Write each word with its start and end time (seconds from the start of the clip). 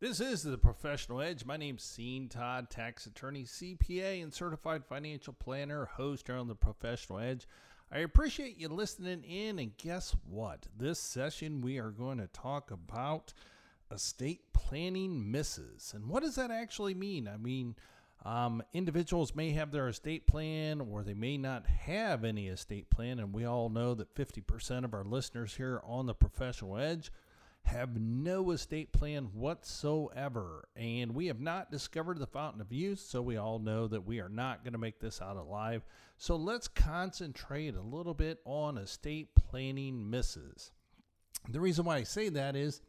This 0.00 0.18
is 0.18 0.42
the 0.42 0.58
Professional 0.58 1.22
Edge. 1.22 1.44
My 1.44 1.56
name's 1.56 1.94
Sean 1.96 2.28
Todd, 2.28 2.68
tax 2.68 3.06
attorney, 3.06 3.44
CPA, 3.44 4.22
and 4.24 4.34
certified 4.34 4.84
financial 4.84 5.32
planner, 5.32 5.84
host 5.84 6.26
here 6.26 6.36
on 6.36 6.48
the 6.48 6.56
Professional 6.56 7.20
Edge. 7.20 7.46
I 7.92 7.98
appreciate 7.98 8.58
you 8.58 8.68
listening 8.68 9.22
in, 9.22 9.60
and 9.60 9.76
guess 9.76 10.16
what? 10.28 10.66
This 10.76 10.98
session 10.98 11.60
we 11.60 11.78
are 11.78 11.90
going 11.90 12.18
to 12.18 12.26
talk 12.26 12.72
about 12.72 13.32
estate 13.88 14.52
planning 14.52 15.30
misses. 15.30 15.92
And 15.94 16.08
what 16.08 16.24
does 16.24 16.34
that 16.34 16.50
actually 16.50 16.94
mean? 16.94 17.28
I 17.28 17.36
mean, 17.36 17.76
um, 18.24 18.64
individuals 18.72 19.36
may 19.36 19.52
have 19.52 19.70
their 19.70 19.86
estate 19.86 20.26
plan 20.26 20.80
or 20.80 21.04
they 21.04 21.14
may 21.14 21.38
not 21.38 21.68
have 21.68 22.24
any 22.24 22.48
estate 22.48 22.90
plan. 22.90 23.20
And 23.20 23.32
we 23.32 23.44
all 23.44 23.68
know 23.68 23.94
that 23.94 24.12
50% 24.16 24.84
of 24.84 24.92
our 24.92 25.04
listeners 25.04 25.54
here 25.54 25.80
on 25.84 26.06
the 26.06 26.14
Professional 26.14 26.78
Edge 26.78 27.12
have 27.64 27.98
no 27.98 28.50
estate 28.50 28.92
plan 28.92 29.30
whatsoever. 29.32 30.68
And 30.76 31.14
we 31.14 31.26
have 31.26 31.40
not 31.40 31.70
discovered 31.70 32.18
the 32.18 32.26
fountain 32.26 32.60
of 32.60 32.72
youth, 32.72 33.00
so 33.00 33.22
we 33.22 33.36
all 33.36 33.58
know 33.58 33.86
that 33.88 34.06
we 34.06 34.20
are 34.20 34.28
not 34.28 34.64
going 34.64 34.72
to 34.72 34.78
make 34.78 35.00
this 35.00 35.20
out 35.20 35.36
alive. 35.36 35.82
So 36.16 36.36
let's 36.36 36.68
concentrate 36.68 37.74
a 37.74 37.80
little 37.80 38.14
bit 38.14 38.40
on 38.44 38.78
estate 38.78 39.34
planning 39.34 40.08
misses. 40.10 40.72
The 41.48 41.60
reason 41.60 41.84
why 41.84 41.96
I 41.96 42.02
say 42.04 42.28
that 42.30 42.54
is 42.54 42.82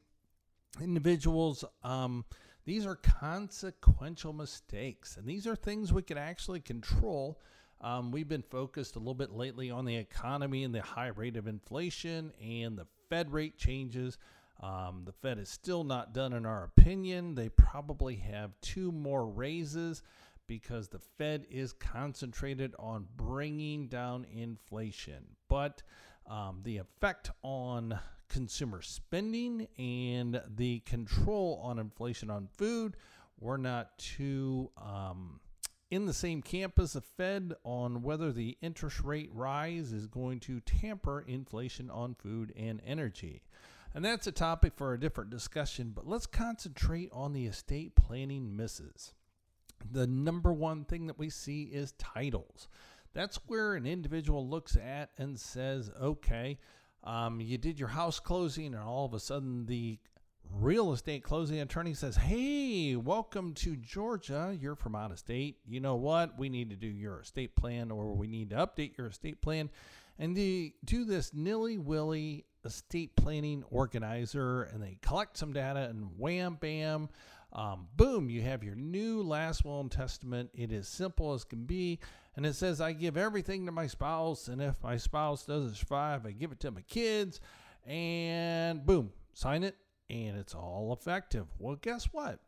individuals, 0.81 1.63
um, 1.83 2.25
these 2.65 2.85
are 2.85 2.95
consequential 2.95 4.33
mistakes, 4.33 5.17
and 5.17 5.27
these 5.27 5.47
are 5.47 5.55
things 5.55 5.93
we 5.93 6.01
can 6.01 6.17
actually 6.17 6.59
control. 6.59 7.39
Um, 7.81 8.11
we've 8.11 8.27
been 8.27 8.41
focused 8.41 8.95
a 8.95 8.99
little 8.99 9.13
bit 9.13 9.31
lately 9.31 9.69
on 9.69 9.85
the 9.85 9.95
economy 9.95 10.63
and 10.63 10.73
the 10.73 10.81
high 10.81 11.07
rate 11.07 11.37
of 11.37 11.47
inflation 11.47 12.33
and 12.41 12.77
the 12.77 12.87
Fed 13.09 13.31
rate 13.31 13.57
changes. 13.57 14.17
Um, 14.61 15.03
the 15.05 15.11
Fed 15.11 15.37
is 15.37 15.49
still 15.49 15.83
not 15.83 16.13
done, 16.13 16.33
in 16.33 16.45
our 16.45 16.63
opinion. 16.63 17.35
They 17.35 17.49
probably 17.49 18.15
have 18.17 18.59
two 18.61 18.91
more 18.91 19.27
raises 19.27 20.01
because 20.47 20.87
the 20.87 20.99
Fed 21.17 21.45
is 21.49 21.73
concentrated 21.73 22.73
on 22.79 23.07
bringing 23.15 23.87
down 23.87 24.25
inflation. 24.25 25.25
But 25.49 25.83
um, 26.27 26.61
the 26.63 26.77
effect 26.77 27.31
on 27.43 27.99
consumer 28.29 28.81
spending 28.81 29.67
and 29.77 30.41
the 30.55 30.79
control 30.81 31.59
on 31.63 31.79
inflation 31.79 32.29
on 32.29 32.47
food. 32.57 32.95
We're 33.39 33.57
not 33.57 33.97
too 33.97 34.71
um, 34.77 35.39
in 35.91 36.05
the 36.05 36.13
same 36.13 36.41
camp 36.41 36.79
as 36.79 36.93
the 36.93 37.01
Fed 37.01 37.53
on 37.63 38.01
whether 38.01 38.31
the 38.31 38.57
interest 38.61 39.01
rate 39.01 39.29
rise 39.33 39.91
is 39.91 40.07
going 40.07 40.39
to 40.41 40.61
tamper 40.61 41.21
inflation 41.21 41.89
on 41.89 42.15
food 42.15 42.53
and 42.55 42.81
energy. 42.85 43.43
And 43.95 44.03
that's 44.03 44.27
a 44.27 44.31
topic 44.33 44.73
for 44.75 44.93
a 44.93 44.99
different 44.99 45.29
discussion, 45.29 45.93
but 45.95 46.05
let's 46.05 46.25
concentrate 46.25 47.09
on 47.13 47.31
the 47.31 47.45
estate 47.45 47.95
planning 47.95 48.57
misses. 48.57 49.13
The 49.89 50.05
number 50.05 50.51
one 50.51 50.83
thing 50.83 51.07
that 51.07 51.17
we 51.17 51.29
see 51.29 51.63
is 51.63 51.93
titles. 51.93 52.67
That's 53.13 53.39
where 53.47 53.75
an 53.75 53.85
individual 53.85 54.45
looks 54.45 54.75
at 54.75 55.11
and 55.17 55.39
says, 55.39 55.89
okay, 56.01 56.57
um, 57.05 57.39
you 57.39 57.57
did 57.57 57.79
your 57.79 57.87
house 57.87 58.19
closing, 58.19 58.73
and 58.73 58.83
all 58.83 59.05
of 59.05 59.13
a 59.13 59.19
sudden 59.19 59.65
the 59.65 59.97
real 60.51 60.91
estate 60.91 61.23
closing 61.23 61.61
attorney 61.61 61.93
says, 61.93 62.17
Hey, 62.17 62.97
welcome 62.97 63.53
to 63.53 63.77
Georgia. 63.77 64.55
You're 64.59 64.75
from 64.75 64.95
out 64.95 65.11
of 65.11 65.19
state. 65.19 65.57
You 65.65 65.79
know 65.79 65.95
what? 65.95 66.37
We 66.37 66.49
need 66.49 66.69
to 66.69 66.75
do 66.75 66.87
your 66.87 67.21
estate 67.21 67.55
plan 67.55 67.91
or 67.91 68.13
we 68.13 68.27
need 68.27 68.49
to 68.49 68.57
update 68.57 68.97
your 68.97 69.07
estate 69.07 69.41
plan. 69.41 69.69
And 70.17 70.35
they 70.35 70.73
do 70.83 71.05
this 71.05 71.33
nilly 71.33 71.77
willy 71.77 72.45
estate 72.65 73.15
planning 73.15 73.63
organizer 73.69 74.63
and 74.63 74.81
they 74.81 74.97
collect 75.01 75.37
some 75.37 75.53
data 75.53 75.87
and 75.89 76.09
wham 76.17 76.57
bam. 76.59 77.09
Um, 77.53 77.87
boom, 77.95 78.29
you 78.29 78.41
have 78.41 78.63
your 78.63 78.75
new 78.75 79.21
last 79.21 79.63
will 79.63 79.79
and 79.79 79.91
testament. 79.91 80.49
It 80.53 80.71
is 80.71 80.87
simple 80.87 81.33
as 81.33 81.43
can 81.43 81.63
be. 81.63 81.99
And 82.35 82.45
it 82.45 82.55
says, 82.55 82.81
I 82.81 82.91
give 82.91 83.15
everything 83.15 83.65
to 83.65 83.71
my 83.71 83.87
spouse. 83.87 84.49
And 84.49 84.61
if 84.61 84.83
my 84.83 84.97
spouse 84.97 85.45
doesn't 85.45 85.75
survive, 85.75 86.25
I 86.25 86.31
give 86.31 86.51
it 86.51 86.59
to 86.61 86.71
my 86.71 86.81
kids. 86.81 87.39
And 87.85 88.85
boom, 88.85 89.11
sign 89.33 89.63
it. 89.63 89.77
And 90.09 90.37
it's 90.37 90.53
all 90.53 90.91
effective. 90.91 91.47
Well, 91.57 91.77
guess 91.77 92.09
what? 92.11 92.39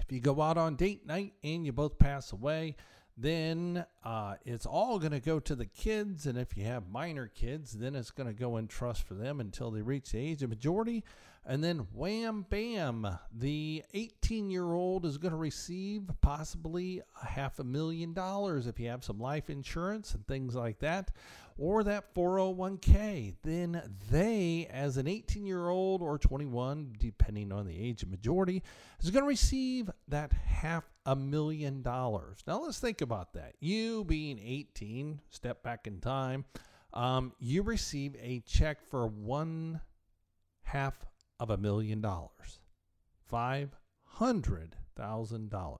If 0.00 0.10
you 0.10 0.20
go 0.20 0.40
out 0.40 0.56
on 0.56 0.76
date 0.76 1.06
night 1.06 1.34
and 1.42 1.66
you 1.66 1.72
both 1.72 1.98
pass 1.98 2.32
away, 2.32 2.76
then 3.16 3.84
uh, 4.04 4.34
it's 4.44 4.66
all 4.66 4.98
going 4.98 5.12
to 5.12 5.20
go 5.20 5.38
to 5.40 5.54
the 5.54 5.66
kids. 5.66 6.26
And 6.26 6.36
if 6.36 6.56
you 6.56 6.64
have 6.64 6.88
minor 6.88 7.28
kids, 7.28 7.72
then 7.72 7.94
it's 7.94 8.10
going 8.10 8.26
to 8.26 8.32
go 8.32 8.56
in 8.56 8.66
trust 8.66 9.06
for 9.06 9.14
them 9.14 9.40
until 9.40 9.70
they 9.70 9.82
reach 9.82 10.10
the 10.10 10.18
age 10.18 10.42
of 10.42 10.50
majority. 10.50 11.04
And 11.46 11.62
then 11.62 11.86
wham 11.92 12.46
bam, 12.48 13.06
the 13.30 13.84
18 13.92 14.50
year 14.50 14.72
old 14.72 15.04
is 15.04 15.18
going 15.18 15.32
to 15.32 15.38
receive 15.38 16.04
possibly 16.22 17.02
a 17.22 17.26
half 17.26 17.58
a 17.58 17.64
million 17.64 18.14
dollars 18.14 18.66
if 18.66 18.80
you 18.80 18.88
have 18.88 19.04
some 19.04 19.20
life 19.20 19.50
insurance 19.50 20.14
and 20.14 20.26
things 20.26 20.54
like 20.54 20.78
that, 20.78 21.10
or 21.56 21.84
that 21.84 22.14
401k. 22.14 23.34
Then 23.42 23.82
they, 24.10 24.68
as 24.70 24.96
an 24.96 25.06
18 25.06 25.46
year 25.46 25.68
old 25.68 26.02
or 26.02 26.18
21, 26.18 26.94
depending 26.98 27.52
on 27.52 27.66
the 27.66 27.78
age 27.78 28.02
of 28.02 28.10
majority, 28.10 28.62
is 29.00 29.10
going 29.10 29.22
to 29.22 29.28
receive 29.28 29.90
that 30.08 30.32
half 30.32 30.84
a 31.06 31.14
million 31.14 31.82
dollars. 31.82 32.38
Now 32.46 32.62
let's 32.62 32.78
think 32.78 33.00
about 33.00 33.34
that. 33.34 33.54
You 33.60 34.04
being 34.04 34.38
18, 34.38 35.20
step 35.30 35.62
back 35.62 35.86
in 35.86 36.00
time, 36.00 36.44
um, 36.92 37.32
you 37.38 37.62
receive 37.62 38.16
a 38.20 38.40
check 38.40 38.78
for 38.90 39.06
one 39.06 39.80
half 40.62 40.94
of 41.40 41.50
a 41.50 41.56
million 41.56 42.00
dollars. 42.00 42.60
$500,000. 43.32 45.76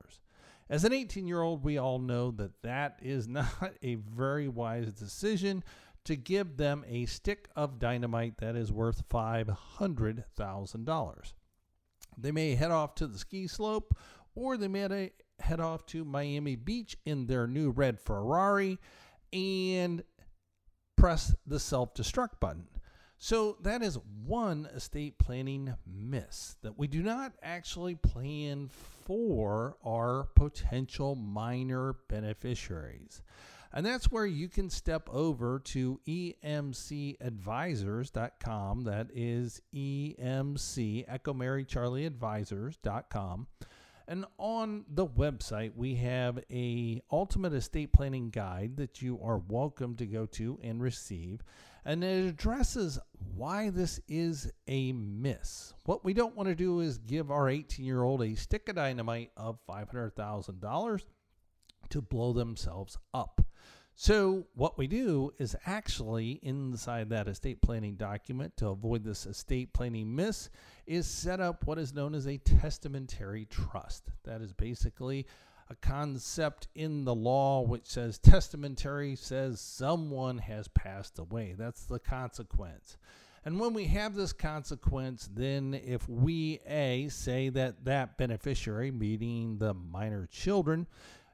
As 0.68 0.84
an 0.84 0.92
18 0.92 1.26
year 1.26 1.42
old, 1.42 1.64
we 1.64 1.78
all 1.78 1.98
know 1.98 2.30
that 2.32 2.62
that 2.62 2.98
is 3.02 3.26
not 3.34 3.74
a 3.82 3.96
very 3.96 4.48
wise 4.48 4.92
decision 4.92 5.64
to 6.04 6.16
give 6.16 6.56
them 6.56 6.84
a 6.86 7.06
stick 7.06 7.48
of 7.56 7.78
dynamite 7.78 8.38
that 8.38 8.56
is 8.56 8.70
worth 8.70 9.08
$500,000. 9.08 11.32
They 12.16 12.30
may 12.30 12.54
head 12.54 12.70
off 12.70 12.94
to 12.96 13.06
the 13.06 13.18
ski 13.18 13.46
slope 13.46 13.96
or 14.34 14.56
they 14.56 14.68
may 14.68 15.10
head 15.40 15.60
off 15.60 15.86
to 15.86 16.04
Miami 16.04 16.56
Beach 16.56 16.96
in 17.04 17.26
their 17.26 17.46
new 17.46 17.70
red 17.70 18.00
Ferrari 18.00 18.78
and 19.32 20.02
press 20.96 21.34
the 21.46 21.58
self 21.58 21.94
destruct 21.94 22.40
button. 22.40 22.68
So 23.24 23.56
that 23.62 23.82
is 23.82 23.98
one 24.26 24.66
estate 24.66 25.18
planning 25.18 25.72
miss 25.86 26.56
that 26.60 26.78
we 26.78 26.86
do 26.86 27.02
not 27.02 27.32
actually 27.42 27.94
plan 27.94 28.68
for 28.68 29.78
our 29.82 30.24
potential 30.34 31.14
minor 31.14 31.94
beneficiaries. 32.06 33.22
And 33.72 33.86
that's 33.86 34.10
where 34.10 34.26
you 34.26 34.50
can 34.50 34.68
step 34.68 35.08
over 35.10 35.58
to 35.60 36.00
emcadvisors.com. 36.06 38.84
That 38.84 39.06
is 39.14 39.62
EMC, 39.74 41.04
Echo 41.08 41.32
Mary 41.32 41.64
Charlie 41.64 42.04
Advisors.com. 42.04 43.46
And 44.06 44.26
on 44.36 44.84
the 44.86 45.06
website, 45.06 45.72
we 45.74 45.94
have 45.94 46.44
a 46.50 47.00
ultimate 47.10 47.54
estate 47.54 47.90
planning 47.90 48.28
guide 48.28 48.76
that 48.76 49.00
you 49.00 49.18
are 49.24 49.38
welcome 49.38 49.96
to 49.96 50.04
go 50.04 50.26
to 50.26 50.58
and 50.62 50.82
receive. 50.82 51.42
And 51.84 52.02
it 52.02 52.26
addresses 52.26 52.98
why 53.36 53.70
this 53.70 54.00
is 54.08 54.50
a 54.66 54.92
miss. 54.92 55.74
What 55.84 56.04
we 56.04 56.14
don't 56.14 56.36
want 56.36 56.48
to 56.48 56.54
do 56.54 56.80
is 56.80 56.98
give 56.98 57.30
our 57.30 57.48
18 57.48 57.84
year 57.84 58.02
old 58.02 58.22
a 58.22 58.34
stick 58.34 58.68
of 58.68 58.76
dynamite 58.76 59.32
of 59.36 59.58
$500,000 59.68 61.04
to 61.90 62.00
blow 62.00 62.32
themselves 62.32 62.96
up. 63.12 63.40
So, 63.96 64.48
what 64.54 64.76
we 64.76 64.88
do 64.88 65.32
is 65.38 65.54
actually 65.66 66.40
inside 66.42 67.10
that 67.10 67.28
estate 67.28 67.62
planning 67.62 67.94
document 67.94 68.56
to 68.56 68.68
avoid 68.68 69.04
this 69.04 69.24
estate 69.24 69.72
planning 69.72 70.16
miss 70.16 70.50
is 70.84 71.06
set 71.06 71.38
up 71.38 71.64
what 71.64 71.78
is 71.78 71.94
known 71.94 72.12
as 72.12 72.26
a 72.26 72.38
testamentary 72.38 73.44
trust. 73.44 74.10
That 74.24 74.40
is 74.40 74.52
basically 74.52 75.26
a 75.70 75.74
concept 75.74 76.68
in 76.74 77.04
the 77.04 77.14
law 77.14 77.62
which 77.62 77.86
says 77.86 78.18
testamentary 78.18 79.16
says 79.16 79.60
someone 79.60 80.38
has 80.38 80.68
passed 80.68 81.18
away. 81.18 81.54
That's 81.56 81.84
the 81.84 81.98
consequence. 81.98 82.96
And 83.44 83.60
when 83.60 83.74
we 83.74 83.84
have 83.86 84.14
this 84.14 84.32
consequence, 84.32 85.28
then 85.32 85.74
if 85.74 86.08
we 86.08 86.60
A 86.66 87.08
say 87.08 87.50
that 87.50 87.84
that 87.84 88.16
beneficiary, 88.16 88.90
meaning 88.90 89.58
the 89.58 89.74
minor 89.74 90.26
children, 90.30 90.86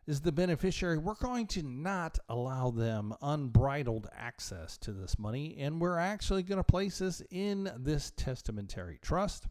is 0.06 0.20
the 0.20 0.32
beneficiary, 0.32 0.98
we're 0.98 1.14
going 1.14 1.46
to 1.46 1.62
not 1.62 2.18
allow 2.28 2.70
them 2.70 3.14
unbridled 3.22 4.08
access 4.16 4.76
to 4.78 4.92
this 4.92 5.18
money, 5.20 5.56
and 5.60 5.80
we're 5.80 5.98
actually 5.98 6.42
going 6.42 6.58
to 6.58 6.64
place 6.64 6.98
this 6.98 7.22
in 7.30 7.70
this 7.78 8.12
testamentary 8.16 8.98
trust. 9.02 9.46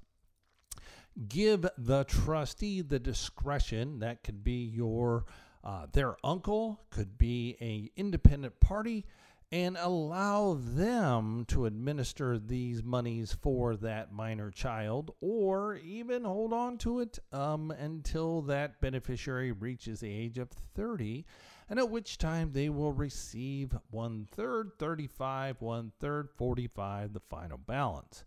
Give 1.27 1.65
the 1.77 2.03
trustee 2.05 2.81
the 2.81 2.99
discretion. 2.99 3.99
That 3.99 4.23
could 4.23 4.43
be 4.43 4.63
your 4.65 5.25
uh, 5.63 5.87
their 5.91 6.15
uncle, 6.23 6.81
could 6.89 7.17
be 7.17 7.57
a 7.59 7.91
independent 7.99 8.59
party, 8.59 9.05
and 9.51 9.77
allow 9.77 10.59
them 10.59 11.43
to 11.47 11.65
administer 11.65 12.37
these 12.37 12.83
monies 12.83 13.35
for 13.41 13.75
that 13.75 14.13
minor 14.13 14.51
child 14.51 15.11
or 15.21 15.75
even 15.75 16.23
hold 16.23 16.53
on 16.53 16.77
to 16.77 16.99
it 16.99 17.17
um, 17.31 17.71
until 17.71 18.41
that 18.43 18.79
beneficiary 18.79 19.51
reaches 19.51 19.99
the 19.99 20.11
age 20.11 20.37
of 20.37 20.49
30 20.75 21.25
and 21.67 21.79
at 21.79 21.89
which 21.89 22.17
time 22.19 22.51
they 22.51 22.69
will 22.69 22.93
receive 22.93 23.75
one 23.89 24.27
third 24.31 24.71
35 24.77 25.61
one 25.61 25.91
third 25.99 26.29
45 26.35 27.13
the 27.13 27.19
final 27.19 27.57
balance 27.57 28.23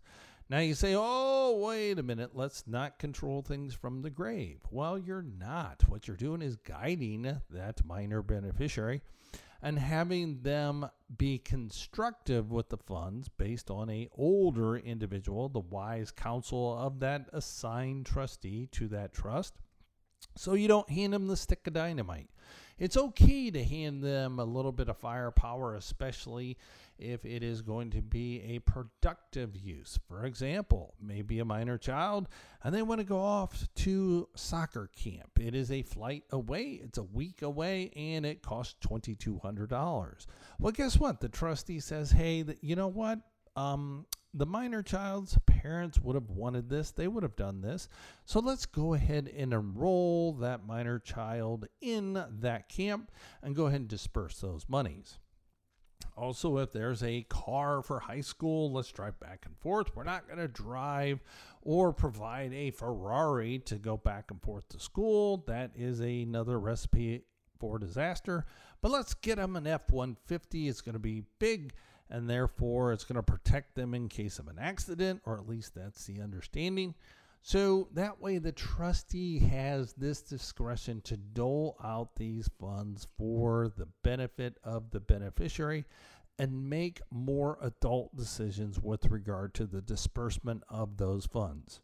now 0.53 0.59
you 0.59 0.75
say, 0.75 0.93
oh, 0.95 1.57
wait 1.65 1.97
a 1.97 2.03
minute, 2.03 2.35
let's 2.35 2.67
not 2.67 2.99
control 2.99 3.41
things 3.41 3.73
from 3.73 4.03
the 4.03 4.11
grave. 4.11 4.59
Well, 4.69 4.99
you're 4.99 5.25
not. 5.39 5.81
What 5.87 6.07
you're 6.07 6.15
doing 6.15 6.43
is 6.43 6.57
guiding 6.57 7.41
that 7.49 7.83
minor 7.83 8.21
beneficiary 8.21 9.01
and 9.63 9.79
having 9.79 10.43
them 10.43 10.87
be 11.17 11.39
constructive 11.39 12.51
with 12.51 12.69
the 12.69 12.77
funds 12.77 13.29
based 13.29 13.71
on 13.71 13.89
a 13.89 14.07
older 14.15 14.77
individual, 14.77 15.49
the 15.49 15.59
wise 15.59 16.11
counsel 16.11 16.77
of 16.77 16.99
that 16.99 17.29
assigned 17.33 18.05
trustee 18.05 18.67
to 18.73 18.87
that 18.89 19.11
trust. 19.11 19.55
So 20.35 20.53
you 20.53 20.67
don't 20.67 20.87
hand 20.87 21.13
them 21.13 21.25
the 21.25 21.35
stick 21.35 21.65
of 21.65 21.73
dynamite. 21.73 22.29
It's 22.77 22.97
okay 22.97 23.51
to 23.51 23.63
hand 23.63 24.03
them 24.03 24.39
a 24.39 24.45
little 24.45 24.71
bit 24.71 24.89
of 24.89 24.97
firepower, 24.97 25.75
especially 25.75 26.57
if 26.97 27.25
it 27.25 27.43
is 27.43 27.61
going 27.61 27.89
to 27.91 28.01
be 28.01 28.41
a 28.41 28.59
productive 28.59 29.55
use. 29.55 29.99
For 30.07 30.25
example, 30.25 30.93
maybe 31.01 31.39
a 31.39 31.45
minor 31.45 31.77
child 31.77 32.27
and 32.63 32.73
they 32.73 32.81
want 32.81 32.99
to 32.99 33.05
go 33.05 33.19
off 33.19 33.67
to 33.75 34.29
soccer 34.35 34.89
camp. 34.95 35.39
It 35.39 35.55
is 35.55 35.71
a 35.71 35.81
flight 35.81 36.23
away, 36.31 36.79
it's 36.83 36.97
a 36.97 37.03
week 37.03 37.41
away, 37.41 37.91
and 37.95 38.25
it 38.25 38.41
costs 38.41 38.75
$2,200. 38.87 40.25
Well, 40.59 40.71
guess 40.71 40.97
what? 40.97 41.19
The 41.19 41.29
trustee 41.29 41.79
says, 41.79 42.11
hey, 42.11 42.45
you 42.61 42.75
know 42.75 42.87
what? 42.87 43.19
Um, 43.55 44.05
the 44.33 44.45
minor 44.45 44.81
child's 44.81 45.37
parents 45.45 45.99
would 45.99 46.15
have 46.15 46.29
wanted 46.29 46.69
this, 46.69 46.91
they 46.91 47.07
would 47.07 47.23
have 47.23 47.35
done 47.35 47.61
this. 47.61 47.87
So 48.25 48.39
let's 48.39 48.65
go 48.65 48.93
ahead 48.93 49.31
and 49.35 49.53
enroll 49.53 50.33
that 50.33 50.65
minor 50.65 50.99
child 50.99 51.67
in 51.81 52.23
that 52.39 52.69
camp 52.69 53.11
and 53.41 53.55
go 53.55 53.67
ahead 53.67 53.81
and 53.81 53.89
disperse 53.89 54.39
those 54.39 54.65
monies. 54.67 55.19
Also, 56.15 56.57
if 56.57 56.71
there's 56.71 57.01
a 57.01 57.23
car 57.23 57.81
for 57.81 57.99
high 57.99 58.21
school, 58.21 58.71
let's 58.71 58.91
drive 58.91 59.19
back 59.19 59.45
and 59.45 59.57
forth. 59.57 59.95
We're 59.95 60.03
not 60.03 60.27
going 60.27 60.39
to 60.39 60.47
drive 60.47 61.23
or 61.61 61.91
provide 61.91 62.53
a 62.53 62.71
Ferrari 62.71 63.59
to 63.59 63.75
go 63.75 63.97
back 63.97 64.29
and 64.29 64.41
forth 64.41 64.67
to 64.69 64.79
school. 64.79 65.43
That 65.47 65.71
is 65.75 65.99
another 66.01 66.59
recipe 66.59 67.23
for 67.59 67.79
disaster. 67.79 68.45
But 68.81 68.91
let's 68.91 69.13
get 69.13 69.37
them 69.37 69.55
an 69.55 69.65
F 69.65 69.89
150. 69.89 70.67
It's 70.67 70.81
going 70.81 70.93
to 70.93 70.99
be 70.99 71.23
big 71.39 71.73
and 72.09 72.29
therefore 72.29 72.93
it's 72.93 73.03
going 73.03 73.15
to 73.15 73.23
protect 73.23 73.75
them 73.75 73.93
in 73.93 74.09
case 74.09 74.39
of 74.39 74.47
an 74.47 74.57
accident, 74.59 75.21
or 75.25 75.37
at 75.37 75.47
least 75.47 75.75
that's 75.75 76.05
the 76.05 76.21
understanding. 76.21 76.95
So 77.41 77.89
that 77.93 78.21
way, 78.21 78.37
the 78.37 78.53
trustee 78.53 79.39
has 79.39 79.93
this 79.93 80.21
discretion 80.21 81.01
to 81.01 81.17
dole 81.17 81.75
out 81.83 82.15
these 82.15 82.49
funds 82.57 83.07
for 83.17 83.69
the 83.75 83.87
benefit 84.01 84.57
of 84.63 84.91
the 84.91 85.01
beneficiary 85.01 85.83
and 86.39 86.69
make 86.69 87.01
more 87.11 87.57
adult 87.61 88.15
decisions 88.15 88.79
with 88.79 89.07
regard 89.07 89.53
to 89.55 89.65
the 89.65 89.81
disbursement 89.81 90.63
of 90.69 90.97
those 90.97 91.25
funds. 91.25 91.81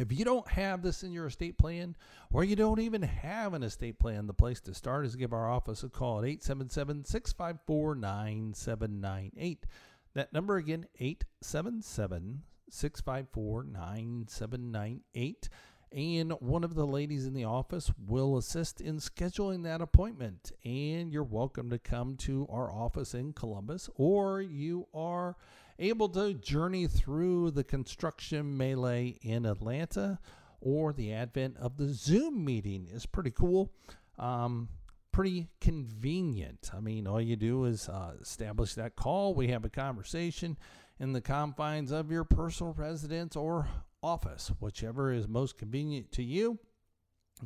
If 0.00 0.18
you 0.18 0.24
don't 0.24 0.48
have 0.48 0.80
this 0.80 1.02
in 1.02 1.12
your 1.12 1.26
estate 1.26 1.58
plan, 1.58 1.94
or 2.32 2.42
you 2.42 2.56
don't 2.56 2.80
even 2.80 3.02
have 3.02 3.52
an 3.52 3.62
estate 3.62 3.98
plan, 3.98 4.26
the 4.26 4.32
place 4.32 4.58
to 4.62 4.72
start 4.72 5.04
is 5.04 5.14
give 5.14 5.34
our 5.34 5.50
office 5.50 5.82
a 5.82 5.90
call 5.90 6.20
at 6.20 6.24
877 6.24 7.04
654 7.04 7.94
9798. 7.96 9.66
That 10.14 10.32
number 10.32 10.56
again, 10.56 10.86
877 10.98 12.44
654 12.70 13.64
9798. 13.64 15.50
And 15.92 16.32
one 16.40 16.64
of 16.64 16.74
the 16.74 16.86
ladies 16.86 17.26
in 17.26 17.34
the 17.34 17.44
office 17.44 17.92
will 17.98 18.38
assist 18.38 18.80
in 18.80 18.96
scheduling 18.96 19.64
that 19.64 19.82
appointment. 19.82 20.52
And 20.64 21.12
you're 21.12 21.24
welcome 21.24 21.68
to 21.68 21.78
come 21.78 22.16
to 22.18 22.46
our 22.50 22.72
office 22.72 23.12
in 23.12 23.34
Columbus, 23.34 23.90
or 23.96 24.40
you 24.40 24.86
are 24.94 25.36
able 25.80 26.08
to 26.10 26.34
journey 26.34 26.86
through 26.86 27.50
the 27.50 27.64
construction 27.64 28.56
melee 28.56 29.18
in 29.22 29.46
Atlanta, 29.46 30.18
or 30.60 30.92
the 30.92 31.12
advent 31.12 31.56
of 31.56 31.76
the 31.76 31.88
Zoom 31.88 32.44
meeting 32.44 32.86
is 32.92 33.06
pretty 33.06 33.30
cool. 33.30 33.72
Um, 34.18 34.68
pretty 35.12 35.48
convenient. 35.60 36.70
I 36.74 36.80
mean, 36.80 37.06
all 37.06 37.20
you 37.20 37.36
do 37.36 37.64
is 37.64 37.88
uh, 37.88 38.12
establish 38.20 38.74
that 38.74 38.94
call. 38.94 39.34
We 39.34 39.48
have 39.48 39.64
a 39.64 39.70
conversation 39.70 40.56
in 41.00 41.12
the 41.12 41.20
confines 41.20 41.90
of 41.90 42.10
your 42.10 42.24
personal 42.24 42.74
residence 42.74 43.34
or 43.34 43.66
office, 44.02 44.52
whichever 44.60 45.12
is 45.12 45.26
most 45.26 45.58
convenient 45.58 46.12
to 46.12 46.22
you. 46.22 46.58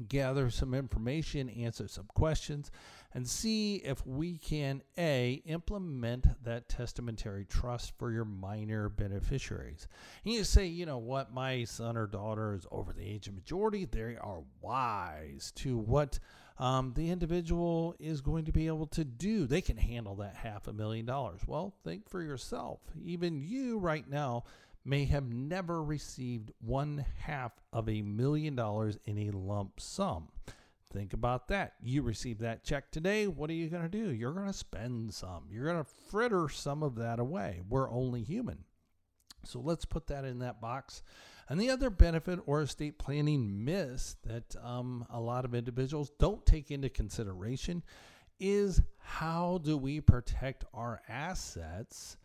Gather 0.09 0.51
some 0.51 0.75
information, 0.75 1.49
answer 1.49 1.87
some 1.87 2.09
questions, 2.15 2.73
and 3.15 3.29
see 3.29 3.77
if 3.77 4.05
we 4.07 4.37
can 4.39 4.83
A, 4.99 5.43
implement 5.47 6.27
that 6.45 6.69
testamentary 6.69 7.45
trust 7.45 7.93
for 7.97 8.11
your 8.11 8.25
minor 8.25 8.89
beneficiaries. 8.89 9.87
And 10.25 10.35
you 10.35 10.45
say, 10.45 10.67
you 10.67 10.85
know 10.85 10.99
what, 10.99 11.33
my 11.33 11.65
son 11.65 11.97
or 11.97 12.07
daughter 12.07 12.55
is 12.55 12.67
over 12.73 12.93
the 12.93 13.05
age 13.05 13.29
of 13.29 13.35
majority. 13.35 13.85
They 13.85 14.17
are 14.21 14.43
wise 14.61 15.53
to 15.57 15.79
what 15.79 16.19
um, 16.59 16.93
the 16.95 17.11
individual 17.11 17.95
is 17.99 18.21
going 18.21 18.45
to 18.47 18.53
be 18.53 18.67
able 18.67 18.87
to 18.89 19.05
do. 19.05 19.47
They 19.47 19.61
can 19.61 19.77
handle 19.77 20.17
that 20.17 20.37
half 20.37 20.67
a 20.67 20.73
million 20.73 21.07
dollars. 21.07 21.41
Well, 21.47 21.75
think 21.85 22.09
for 22.09 22.23
yourself. 22.23 22.81
Even 23.05 23.41
you 23.41 23.79
right 23.79 24.09
now 24.09 24.45
may 24.85 25.05
have 25.07 25.33
never 25.33 25.83
received 25.83 26.53
one 26.61 27.05
half 27.19 27.53
of 27.73 27.89
a 27.89 28.03
million 28.03 28.55
dollars 28.55 28.99
in 29.05 29.19
a 29.19 29.31
lump 29.31 29.81
sum. 29.81 30.29
Think 30.95 31.13
about 31.13 31.49
that. 31.49 31.75
You 31.83 32.03
receive 32.03 32.39
that 32.39 32.65
check 32.65 32.91
today. 32.91 33.27
What 33.27 33.51
are 33.51 33.55
you 33.55 33.69
going 33.69 33.83
to 33.83 33.89
do? 33.89 34.13
You're 34.13 34.33
going 34.33 34.47
to 34.47 34.53
spend 34.53 35.13
some. 35.13 35.49
You're 35.51 35.67
going 35.67 35.85
to 35.85 35.91
fritter 36.11 36.49
some 36.49 36.83
of 36.83 36.95
that 36.97 37.19
away. 37.19 37.61
We're 37.69 37.91
only 37.91 38.23
human. 38.23 38.65
So 39.45 39.61
let's 39.61 39.85
put 39.85 40.07
that 40.07 40.25
in 40.25 40.39
that 40.39 40.61
box 40.61 41.03
and 41.49 41.61
the 41.61 41.71
other 41.71 41.91
benefit 41.91 42.41
or 42.47 42.63
estate 42.63 42.99
planning 42.99 43.65
miss 43.65 44.17
that 44.25 44.57
um, 44.63 45.07
a 45.11 45.21
lot 45.21 45.45
of 45.45 45.55
individuals 45.55 46.11
don't 46.19 46.45
take 46.47 46.71
into 46.71 46.89
consideration 46.89 47.83
is 48.41 48.81
how 48.99 49.61
do 49.63 49.77
we 49.77 50.01
protect 50.01 50.65
our 50.73 51.01
assets 51.09 52.17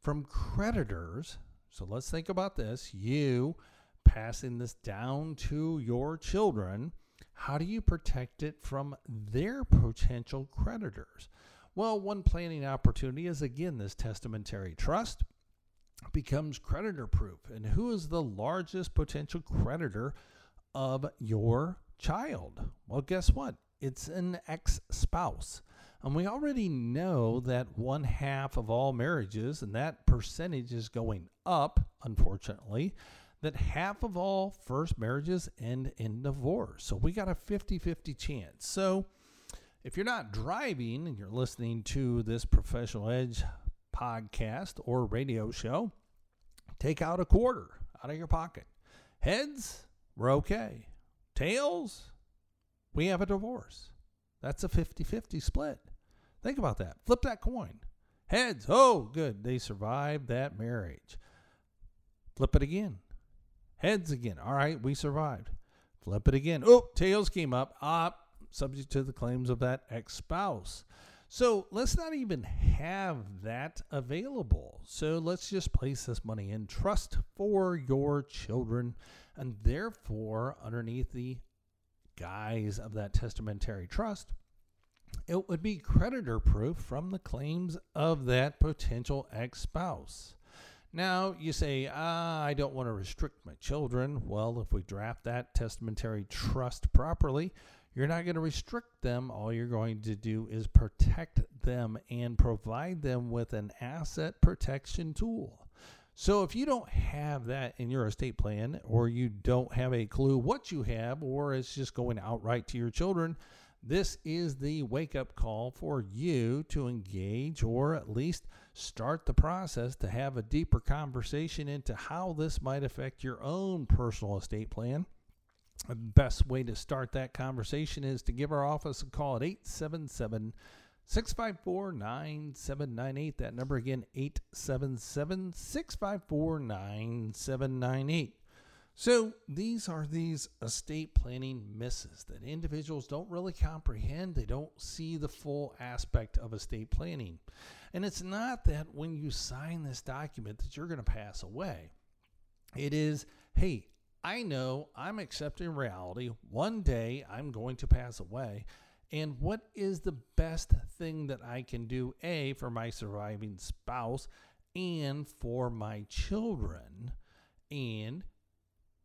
from 0.00 0.24
creditors? 0.24 1.38
So 1.70 1.86
let's 1.88 2.10
think 2.10 2.28
about 2.28 2.56
this. 2.56 2.92
You 2.92 3.56
passing 4.04 4.58
this 4.58 4.74
down 4.74 5.34
to 5.34 5.78
your 5.78 6.16
children, 6.16 6.92
how 7.36 7.58
do 7.58 7.64
you 7.64 7.80
protect 7.80 8.42
it 8.42 8.56
from 8.62 8.96
their 9.06 9.62
potential 9.62 10.48
creditors? 10.50 11.28
Well, 11.74 12.00
one 12.00 12.22
planning 12.22 12.64
opportunity 12.64 13.26
is 13.26 13.42
again 13.42 13.78
this 13.78 13.94
testamentary 13.94 14.74
trust 14.74 15.22
becomes 16.12 16.58
creditor 16.58 17.06
proof. 17.06 17.40
And 17.54 17.66
who 17.66 17.92
is 17.92 18.08
the 18.08 18.22
largest 18.22 18.94
potential 18.94 19.40
creditor 19.40 20.14
of 20.74 21.06
your 21.18 21.78
child? 21.98 22.60
Well, 22.88 23.02
guess 23.02 23.30
what? 23.30 23.54
It's 23.80 24.08
an 24.08 24.38
ex 24.48 24.80
spouse. 24.90 25.60
And 26.02 26.14
we 26.14 26.26
already 26.26 26.68
know 26.68 27.40
that 27.40 27.76
one 27.76 28.04
half 28.04 28.56
of 28.56 28.70
all 28.70 28.92
marriages, 28.92 29.62
and 29.62 29.74
that 29.74 30.06
percentage 30.06 30.72
is 30.72 30.88
going 30.88 31.28
up, 31.44 31.80
unfortunately, 32.02 32.94
that 33.46 33.54
half 33.54 34.02
of 34.02 34.16
all 34.16 34.50
first 34.66 34.98
marriages 34.98 35.48
end 35.60 35.92
in 35.98 36.20
divorce. 36.20 36.82
So 36.82 36.96
we 36.96 37.12
got 37.12 37.28
a 37.28 37.34
50 37.36 37.78
50 37.78 38.12
chance. 38.14 38.66
So 38.66 39.06
if 39.84 39.96
you're 39.96 40.04
not 40.04 40.32
driving 40.32 41.06
and 41.06 41.16
you're 41.16 41.30
listening 41.30 41.84
to 41.84 42.24
this 42.24 42.44
Professional 42.44 43.08
Edge 43.08 43.44
podcast 43.96 44.80
or 44.84 45.06
radio 45.06 45.52
show, 45.52 45.92
take 46.80 47.00
out 47.00 47.20
a 47.20 47.24
quarter 47.24 47.68
out 48.02 48.10
of 48.10 48.16
your 48.16 48.26
pocket. 48.26 48.64
Heads, 49.20 49.86
we're 50.16 50.32
okay. 50.32 50.88
Tails, 51.36 52.10
we 52.94 53.06
have 53.06 53.20
a 53.20 53.26
divorce. 53.26 53.90
That's 54.42 54.64
a 54.64 54.68
50 54.68 55.04
50 55.04 55.38
split. 55.38 55.78
Think 56.42 56.58
about 56.58 56.78
that. 56.78 56.96
Flip 57.06 57.22
that 57.22 57.40
coin. 57.40 57.78
Heads, 58.26 58.66
oh, 58.68 59.08
good. 59.14 59.44
They 59.44 59.58
survived 59.58 60.26
that 60.28 60.58
marriage. 60.58 61.16
Flip 62.34 62.56
it 62.56 62.62
again. 62.62 62.98
Heads 63.78 64.10
again. 64.10 64.36
All 64.42 64.54
right, 64.54 64.80
we 64.80 64.94
survived. 64.94 65.50
Flip 66.02 66.26
it 66.28 66.34
again. 66.34 66.62
Oh, 66.64 66.88
tails 66.94 67.28
came 67.28 67.52
up. 67.52 67.74
Ah, 67.82 68.14
subject 68.50 68.90
to 68.90 69.02
the 69.02 69.12
claims 69.12 69.50
of 69.50 69.58
that 69.58 69.82
ex 69.90 70.14
spouse. 70.14 70.84
So 71.28 71.66
let's 71.70 71.96
not 71.96 72.14
even 72.14 72.44
have 72.44 73.42
that 73.42 73.82
available. 73.90 74.80
So 74.84 75.18
let's 75.18 75.50
just 75.50 75.72
place 75.72 76.06
this 76.06 76.24
money 76.24 76.52
in 76.52 76.66
trust 76.66 77.18
for 77.34 77.76
your 77.76 78.22
children. 78.22 78.94
And 79.36 79.56
therefore, 79.62 80.56
underneath 80.64 81.12
the 81.12 81.38
guise 82.16 82.78
of 82.78 82.94
that 82.94 83.12
testamentary 83.12 83.88
trust, 83.88 84.28
it 85.26 85.48
would 85.48 85.62
be 85.62 85.76
creditor 85.78 86.38
proof 86.38 86.76
from 86.78 87.10
the 87.10 87.18
claims 87.18 87.76
of 87.94 88.26
that 88.26 88.60
potential 88.60 89.26
ex 89.32 89.60
spouse. 89.60 90.35
Now, 90.96 91.36
you 91.38 91.52
say, 91.52 91.90
ah, 91.94 92.42
I 92.42 92.54
don't 92.54 92.72
want 92.72 92.86
to 92.86 92.92
restrict 92.94 93.44
my 93.44 93.52
children. 93.60 94.22
Well, 94.26 94.62
if 94.62 94.72
we 94.72 94.80
draft 94.80 95.24
that 95.24 95.54
testamentary 95.54 96.24
trust 96.30 96.90
properly, 96.94 97.52
you're 97.94 98.06
not 98.06 98.24
going 98.24 98.36
to 98.36 98.40
restrict 98.40 99.02
them. 99.02 99.30
All 99.30 99.52
you're 99.52 99.66
going 99.66 100.00
to 100.00 100.16
do 100.16 100.48
is 100.50 100.66
protect 100.66 101.42
them 101.60 101.98
and 102.08 102.38
provide 102.38 103.02
them 103.02 103.30
with 103.30 103.52
an 103.52 103.72
asset 103.82 104.40
protection 104.40 105.12
tool. 105.12 105.68
So 106.14 106.44
if 106.44 106.56
you 106.56 106.64
don't 106.64 106.88
have 106.88 107.44
that 107.44 107.74
in 107.76 107.90
your 107.90 108.06
estate 108.06 108.38
plan, 108.38 108.80
or 108.82 109.06
you 109.06 109.28
don't 109.28 109.74
have 109.74 109.92
a 109.92 110.06
clue 110.06 110.38
what 110.38 110.72
you 110.72 110.82
have, 110.84 111.22
or 111.22 111.52
it's 111.52 111.74
just 111.74 111.92
going 111.92 112.18
outright 112.18 112.68
to 112.68 112.78
your 112.78 112.88
children, 112.88 113.36
this 113.88 114.18
is 114.24 114.56
the 114.56 114.82
wake 114.82 115.14
up 115.14 115.36
call 115.36 115.70
for 115.70 116.00
you 116.00 116.64
to 116.64 116.88
engage 116.88 117.62
or 117.62 117.94
at 117.94 118.10
least 118.10 118.48
start 118.72 119.26
the 119.26 119.34
process 119.34 119.94
to 119.96 120.08
have 120.08 120.36
a 120.36 120.42
deeper 120.42 120.80
conversation 120.80 121.68
into 121.68 121.94
how 121.94 122.34
this 122.36 122.60
might 122.60 122.82
affect 122.82 123.22
your 123.22 123.40
own 123.42 123.86
personal 123.86 124.36
estate 124.36 124.70
plan. 124.70 125.06
The 125.88 125.94
best 125.94 126.46
way 126.46 126.64
to 126.64 126.74
start 126.74 127.12
that 127.12 127.32
conversation 127.32 128.02
is 128.02 128.22
to 128.22 128.32
give 128.32 128.50
our 128.50 128.64
office 128.64 129.02
a 129.02 129.06
call 129.06 129.36
at 129.36 129.42
877 129.42 130.52
654 131.04 131.92
9798. 131.92 133.38
That 133.38 133.54
number 133.54 133.76
again, 133.76 134.04
877 134.14 135.52
654 135.52 136.58
9798. 136.58 138.35
So 138.98 139.34
these 139.46 139.88
are 139.88 140.06
these 140.06 140.48
estate 140.62 141.14
planning 141.14 141.62
misses 141.76 142.24
that 142.30 142.42
individuals 142.42 143.06
don't 143.06 143.30
really 143.30 143.52
comprehend. 143.52 144.34
They 144.34 144.46
don't 144.46 144.70
see 144.80 145.18
the 145.18 145.28
full 145.28 145.74
aspect 145.78 146.38
of 146.38 146.54
estate 146.54 146.90
planning. 146.90 147.38
And 147.92 148.04
it's 148.04 148.22
not 148.22 148.64
that 148.64 148.86
when 148.94 149.14
you 149.14 149.30
sign 149.30 149.84
this 149.84 150.00
document 150.00 150.58
that 150.58 150.76
you're 150.76 150.86
going 150.86 150.96
to 150.96 151.04
pass 151.04 151.42
away. 151.42 151.90
It 152.74 152.94
is, 152.94 153.26
hey, 153.54 153.86
I 154.24 154.42
know 154.42 154.88
I'm 154.96 155.18
accepting 155.18 155.74
reality. 155.74 156.30
One 156.50 156.80
day 156.80 157.24
I'm 157.30 157.52
going 157.52 157.76
to 157.76 157.86
pass 157.86 158.18
away 158.18 158.64
and 159.12 159.40
what 159.40 159.60
is 159.74 160.00
the 160.00 160.16
best 160.36 160.72
thing 160.98 161.28
that 161.28 161.40
I 161.44 161.62
can 161.62 161.86
do, 161.86 162.14
A, 162.22 162.54
for 162.54 162.70
my 162.70 162.90
surviving 162.90 163.56
spouse 163.58 164.26
and 164.74 165.28
for 165.28 165.70
my 165.70 166.06
children? 166.08 167.12
And 167.70 168.24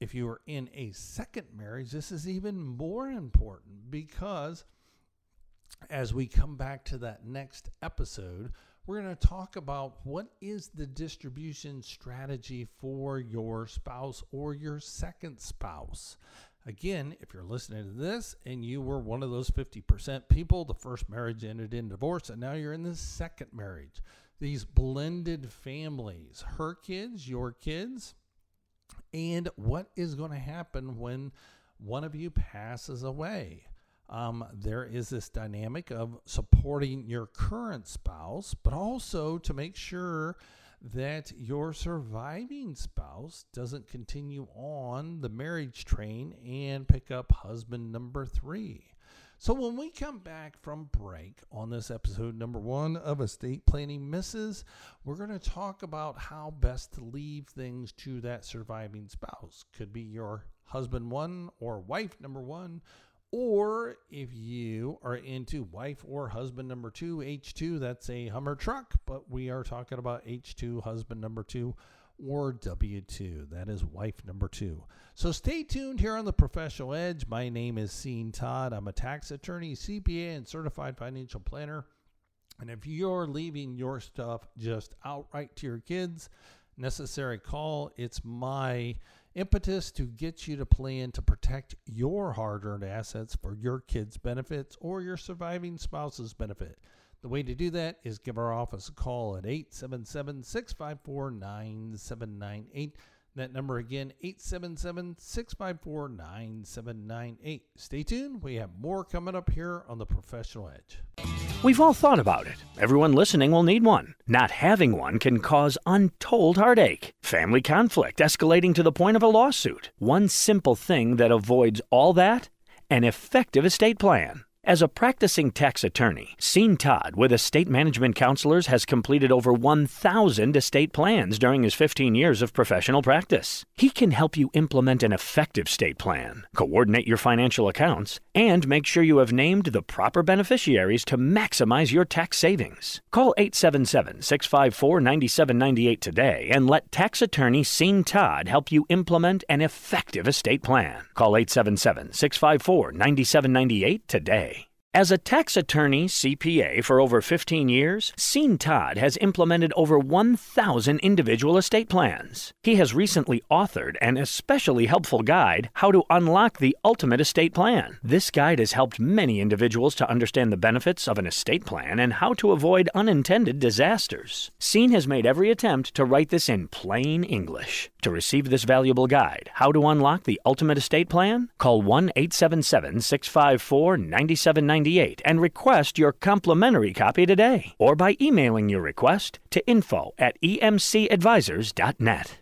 if 0.01 0.15
you 0.15 0.27
are 0.27 0.41
in 0.47 0.67
a 0.73 0.91
second 0.91 1.45
marriage, 1.55 1.91
this 1.91 2.11
is 2.11 2.27
even 2.27 2.59
more 2.59 3.07
important 3.07 3.91
because 3.91 4.65
as 5.91 6.11
we 6.11 6.25
come 6.25 6.57
back 6.57 6.83
to 6.85 6.97
that 6.97 7.23
next 7.23 7.69
episode, 7.83 8.51
we're 8.87 8.99
going 8.99 9.15
to 9.15 9.27
talk 9.27 9.57
about 9.57 9.99
what 10.03 10.25
is 10.41 10.69
the 10.69 10.87
distribution 10.87 11.83
strategy 11.83 12.67
for 12.79 13.19
your 13.19 13.67
spouse 13.67 14.23
or 14.31 14.55
your 14.55 14.79
second 14.79 15.39
spouse. 15.39 16.17
Again, 16.65 17.15
if 17.21 17.31
you're 17.31 17.43
listening 17.43 17.83
to 17.83 17.91
this 17.91 18.35
and 18.47 18.65
you 18.65 18.81
were 18.81 18.99
one 18.99 19.21
of 19.21 19.29
those 19.29 19.51
50% 19.51 20.27
people, 20.29 20.65
the 20.65 20.73
first 20.73 21.09
marriage 21.09 21.43
ended 21.43 21.75
in 21.75 21.89
divorce, 21.89 22.31
and 22.31 22.41
now 22.41 22.53
you're 22.53 22.73
in 22.73 22.83
the 22.83 22.95
second 22.95 23.47
marriage. 23.53 24.01
These 24.39 24.65
blended 24.65 25.51
families, 25.51 26.43
her 26.57 26.73
kids, 26.73 27.29
your 27.29 27.51
kids, 27.51 28.15
and 29.13 29.49
what 29.55 29.87
is 29.95 30.15
going 30.15 30.31
to 30.31 30.37
happen 30.37 30.99
when 30.99 31.31
one 31.77 32.03
of 32.03 32.15
you 32.15 32.29
passes 32.29 33.03
away. 33.03 33.63
Um, 34.09 34.45
there 34.53 34.83
is 34.83 35.09
this 35.09 35.29
dynamic 35.29 35.89
of 35.89 36.19
supporting 36.25 37.05
your 37.07 37.27
current 37.27 37.87
spouse, 37.87 38.53
but 38.53 38.73
also 38.73 39.37
to 39.39 39.53
make 39.53 39.75
sure 39.75 40.35
that 40.93 41.31
your 41.37 41.73
surviving 41.73 42.75
spouse 42.75 43.45
doesn't 43.53 43.87
continue 43.87 44.47
on 44.55 45.21
the 45.21 45.29
marriage 45.29 45.85
train 45.85 46.33
and 46.45 46.87
pick 46.87 47.11
up 47.11 47.31
husband 47.31 47.91
number 47.91 48.25
three. 48.25 48.90
So, 49.41 49.55
when 49.55 49.75
we 49.75 49.89
come 49.89 50.19
back 50.19 50.55
from 50.61 50.87
break 50.95 51.39
on 51.51 51.71
this 51.71 51.89
episode 51.89 52.37
number 52.37 52.59
one 52.59 52.95
of 52.95 53.21
Estate 53.21 53.65
Planning 53.65 54.07
Misses, 54.07 54.63
we're 55.03 55.15
going 55.15 55.31
to 55.31 55.39
talk 55.39 55.81
about 55.81 56.15
how 56.19 56.53
best 56.59 56.93
to 56.93 57.03
leave 57.03 57.47
things 57.47 57.91
to 57.93 58.21
that 58.21 58.45
surviving 58.45 59.07
spouse. 59.07 59.65
Could 59.75 59.91
be 59.91 60.03
your 60.03 60.45
husband 60.65 61.09
one 61.09 61.49
or 61.59 61.79
wife 61.79 62.21
number 62.21 62.39
one, 62.39 62.83
or 63.31 63.97
if 64.11 64.29
you 64.31 64.99
are 65.01 65.15
into 65.15 65.63
wife 65.63 66.05
or 66.07 66.29
husband 66.29 66.67
number 66.67 66.91
two, 66.91 67.17
H2, 67.17 67.79
that's 67.79 68.11
a 68.11 68.27
Hummer 68.27 68.53
truck, 68.53 68.93
but 69.07 69.31
we 69.31 69.49
are 69.49 69.63
talking 69.63 69.97
about 69.97 70.23
H2, 70.23 70.83
husband 70.83 71.19
number 71.19 71.41
two, 71.41 71.73
or 72.27 72.53
W2. 72.53 73.49
That 73.49 73.69
is 73.69 73.83
wife 73.83 74.25
number 74.25 74.47
two. 74.47 74.83
So 75.15 75.31
stay 75.31 75.63
tuned 75.63 75.99
here 75.99 76.15
on 76.15 76.25
the 76.25 76.33
Professional 76.33 76.93
Edge. 76.93 77.27
My 77.27 77.49
name 77.49 77.77
is 77.77 77.99
Sean 78.01 78.31
Todd. 78.31 78.73
I'm 78.73 78.87
a 78.87 78.91
tax 78.91 79.31
attorney, 79.31 79.75
CPA, 79.75 80.37
and 80.37 80.47
certified 80.47 80.97
financial 80.97 81.39
planner. 81.39 81.85
And 82.59 82.69
if 82.69 82.85
you're 82.85 83.27
leaving 83.27 83.75
your 83.75 83.99
stuff 83.99 84.47
just 84.57 84.93
outright 85.03 85.55
to 85.57 85.67
your 85.67 85.79
kids, 85.79 86.29
necessary 86.77 87.37
call. 87.37 87.91
It's 87.97 88.23
my 88.23 88.95
impetus 89.35 89.91
to 89.91 90.03
get 90.03 90.47
you 90.47 90.57
to 90.57 90.65
plan 90.65 91.11
to 91.13 91.21
protect 91.21 91.75
your 91.85 92.33
hard 92.33 92.65
earned 92.65 92.83
assets 92.83 93.35
for 93.35 93.55
your 93.55 93.79
kids' 93.79 94.17
benefits 94.17 94.77
or 94.81 95.01
your 95.01 95.17
surviving 95.17 95.77
spouse's 95.77 96.33
benefit. 96.33 96.79
The 97.21 97.29
way 97.29 97.43
to 97.43 97.53
do 97.53 97.69
that 97.71 97.99
is 98.03 98.17
give 98.17 98.39
our 98.39 98.51
office 98.51 98.89
a 98.89 98.93
call 98.93 99.37
at 99.37 99.45
877 99.45 100.43
654 100.43 101.31
9798. 101.31 102.95
That 103.35 103.53
number 103.53 103.77
again, 103.77 104.11
877 104.21 105.15
654 105.19 106.09
9798. 106.09 107.63
Stay 107.75 108.03
tuned. 108.03 108.41
We 108.41 108.55
have 108.55 108.71
more 108.79 109.05
coming 109.05 109.35
up 109.35 109.51
here 109.51 109.83
on 109.87 109.99
the 109.99 110.05
Professional 110.05 110.69
Edge. 110.69 110.99
We've 111.63 111.79
all 111.79 111.93
thought 111.93 112.17
about 112.17 112.47
it. 112.47 112.55
Everyone 112.79 113.13
listening 113.13 113.51
will 113.51 113.61
need 113.61 113.83
one. 113.83 114.15
Not 114.27 114.49
having 114.49 114.97
one 114.97 115.19
can 115.19 115.39
cause 115.39 115.77
untold 115.85 116.57
heartache, 116.57 117.13
family 117.21 117.61
conflict 117.61 118.17
escalating 118.17 118.73
to 118.75 118.83
the 118.83 118.91
point 118.91 119.15
of 119.15 119.21
a 119.21 119.27
lawsuit. 119.27 119.91
One 119.99 120.27
simple 120.27 120.75
thing 120.75 121.17
that 121.17 121.31
avoids 121.31 121.81
all 121.91 122.13
that 122.13 122.49
an 122.89 123.05
effective 123.05 123.63
estate 123.63 123.99
plan. 123.99 124.43
As 124.63 124.83
a 124.83 124.87
practicing 124.87 125.49
tax 125.49 125.83
attorney, 125.83 126.35
Sean 126.39 126.77
Todd 126.77 127.15
with 127.15 127.33
Estate 127.33 127.67
Management 127.67 128.15
Counselors 128.15 128.67
has 128.67 128.85
completed 128.85 129.31
over 129.31 129.51
1,000 129.51 130.55
estate 130.55 130.93
plans 130.93 131.39
during 131.39 131.63
his 131.63 131.73
15 131.73 132.13
years 132.13 132.43
of 132.43 132.53
professional 132.53 133.01
practice. 133.01 133.65
He 133.75 133.89
can 133.89 134.11
help 134.11 134.37
you 134.37 134.51
implement 134.53 135.01
an 135.01 135.13
effective 135.13 135.65
estate 135.65 135.97
plan, 135.97 136.45
coordinate 136.55 137.07
your 137.07 137.17
financial 137.17 137.67
accounts, 137.67 138.19
and 138.35 138.67
make 138.67 138.85
sure 138.85 139.01
you 139.01 139.17
have 139.17 139.33
named 139.33 139.65
the 139.65 139.81
proper 139.81 140.21
beneficiaries 140.21 141.03
to 141.05 141.17
maximize 141.17 141.91
your 141.91 142.05
tax 142.05 142.37
savings. 142.37 143.01
Call 143.09 143.33
877 143.39 144.21
654 144.21 145.01
9798 145.01 146.01
today 146.01 146.49
and 146.53 146.69
let 146.69 146.91
tax 146.91 147.19
attorney 147.23 147.63
Sean 147.63 148.03
Todd 148.03 148.47
help 148.47 148.71
you 148.71 148.85
implement 148.89 149.43
an 149.49 149.61
effective 149.61 150.27
estate 150.27 150.61
plan. 150.61 151.05
Call 151.15 151.35
877 151.35 152.13
654 152.13 152.91
9798 152.91 154.07
today. 154.07 154.50
As 154.93 155.09
a 155.09 155.17
tax 155.17 155.55
attorney 155.55 156.07
CPA 156.07 156.83
for 156.83 156.99
over 156.99 157.21
15 157.21 157.69
years, 157.69 158.11
Sean 158.17 158.57
Todd 158.57 158.97
has 158.97 159.17
implemented 159.21 159.71
over 159.77 159.97
1,000 159.97 160.99
individual 160.99 161.57
estate 161.57 161.87
plans. 161.87 162.51
He 162.61 162.75
has 162.75 162.93
recently 162.93 163.41
authored 163.49 163.95
an 164.01 164.17
especially 164.17 164.87
helpful 164.87 165.21
guide, 165.21 165.69
How 165.75 165.93
to 165.93 166.03
Unlock 166.09 166.57
the 166.57 166.75
Ultimate 166.83 167.21
Estate 167.21 167.53
Plan. 167.53 167.99
This 168.03 168.29
guide 168.29 168.59
has 168.59 168.73
helped 168.73 168.99
many 168.99 169.39
individuals 169.39 169.95
to 169.95 170.09
understand 170.09 170.51
the 170.51 170.57
benefits 170.57 171.07
of 171.07 171.17
an 171.17 171.25
estate 171.25 171.65
plan 171.65 171.97
and 171.97 172.11
how 172.11 172.33
to 172.33 172.51
avoid 172.51 172.89
unintended 172.93 173.59
disasters. 173.59 174.51
Sean 174.59 174.91
has 174.91 175.07
made 175.07 175.25
every 175.25 175.49
attempt 175.49 175.95
to 175.95 176.03
write 176.03 176.27
this 176.31 176.49
in 176.49 176.67
plain 176.67 177.23
English. 177.23 177.89
To 178.01 178.11
receive 178.11 178.49
this 178.49 178.65
valuable 178.65 179.07
guide, 179.07 179.51
How 179.53 179.71
to 179.71 179.87
Unlock 179.87 180.25
the 180.25 180.41
Ultimate 180.45 180.79
Estate 180.79 181.07
Plan, 181.07 181.49
call 181.59 181.81
1 181.81 182.11
877 182.17 182.99
654 182.99 183.95
9790 183.95 184.80
and 185.23 185.39
request 185.39 185.97
your 185.97 186.11
complimentary 186.11 186.93
copy 186.93 187.25
today 187.25 187.73
or 187.77 187.95
by 187.95 188.17
emailing 188.19 188.67
your 188.67 188.81
request 188.81 189.39
to 189.51 189.65
info 189.65 190.11
at 190.17 190.37
emcadvisors.net. 190.41 192.41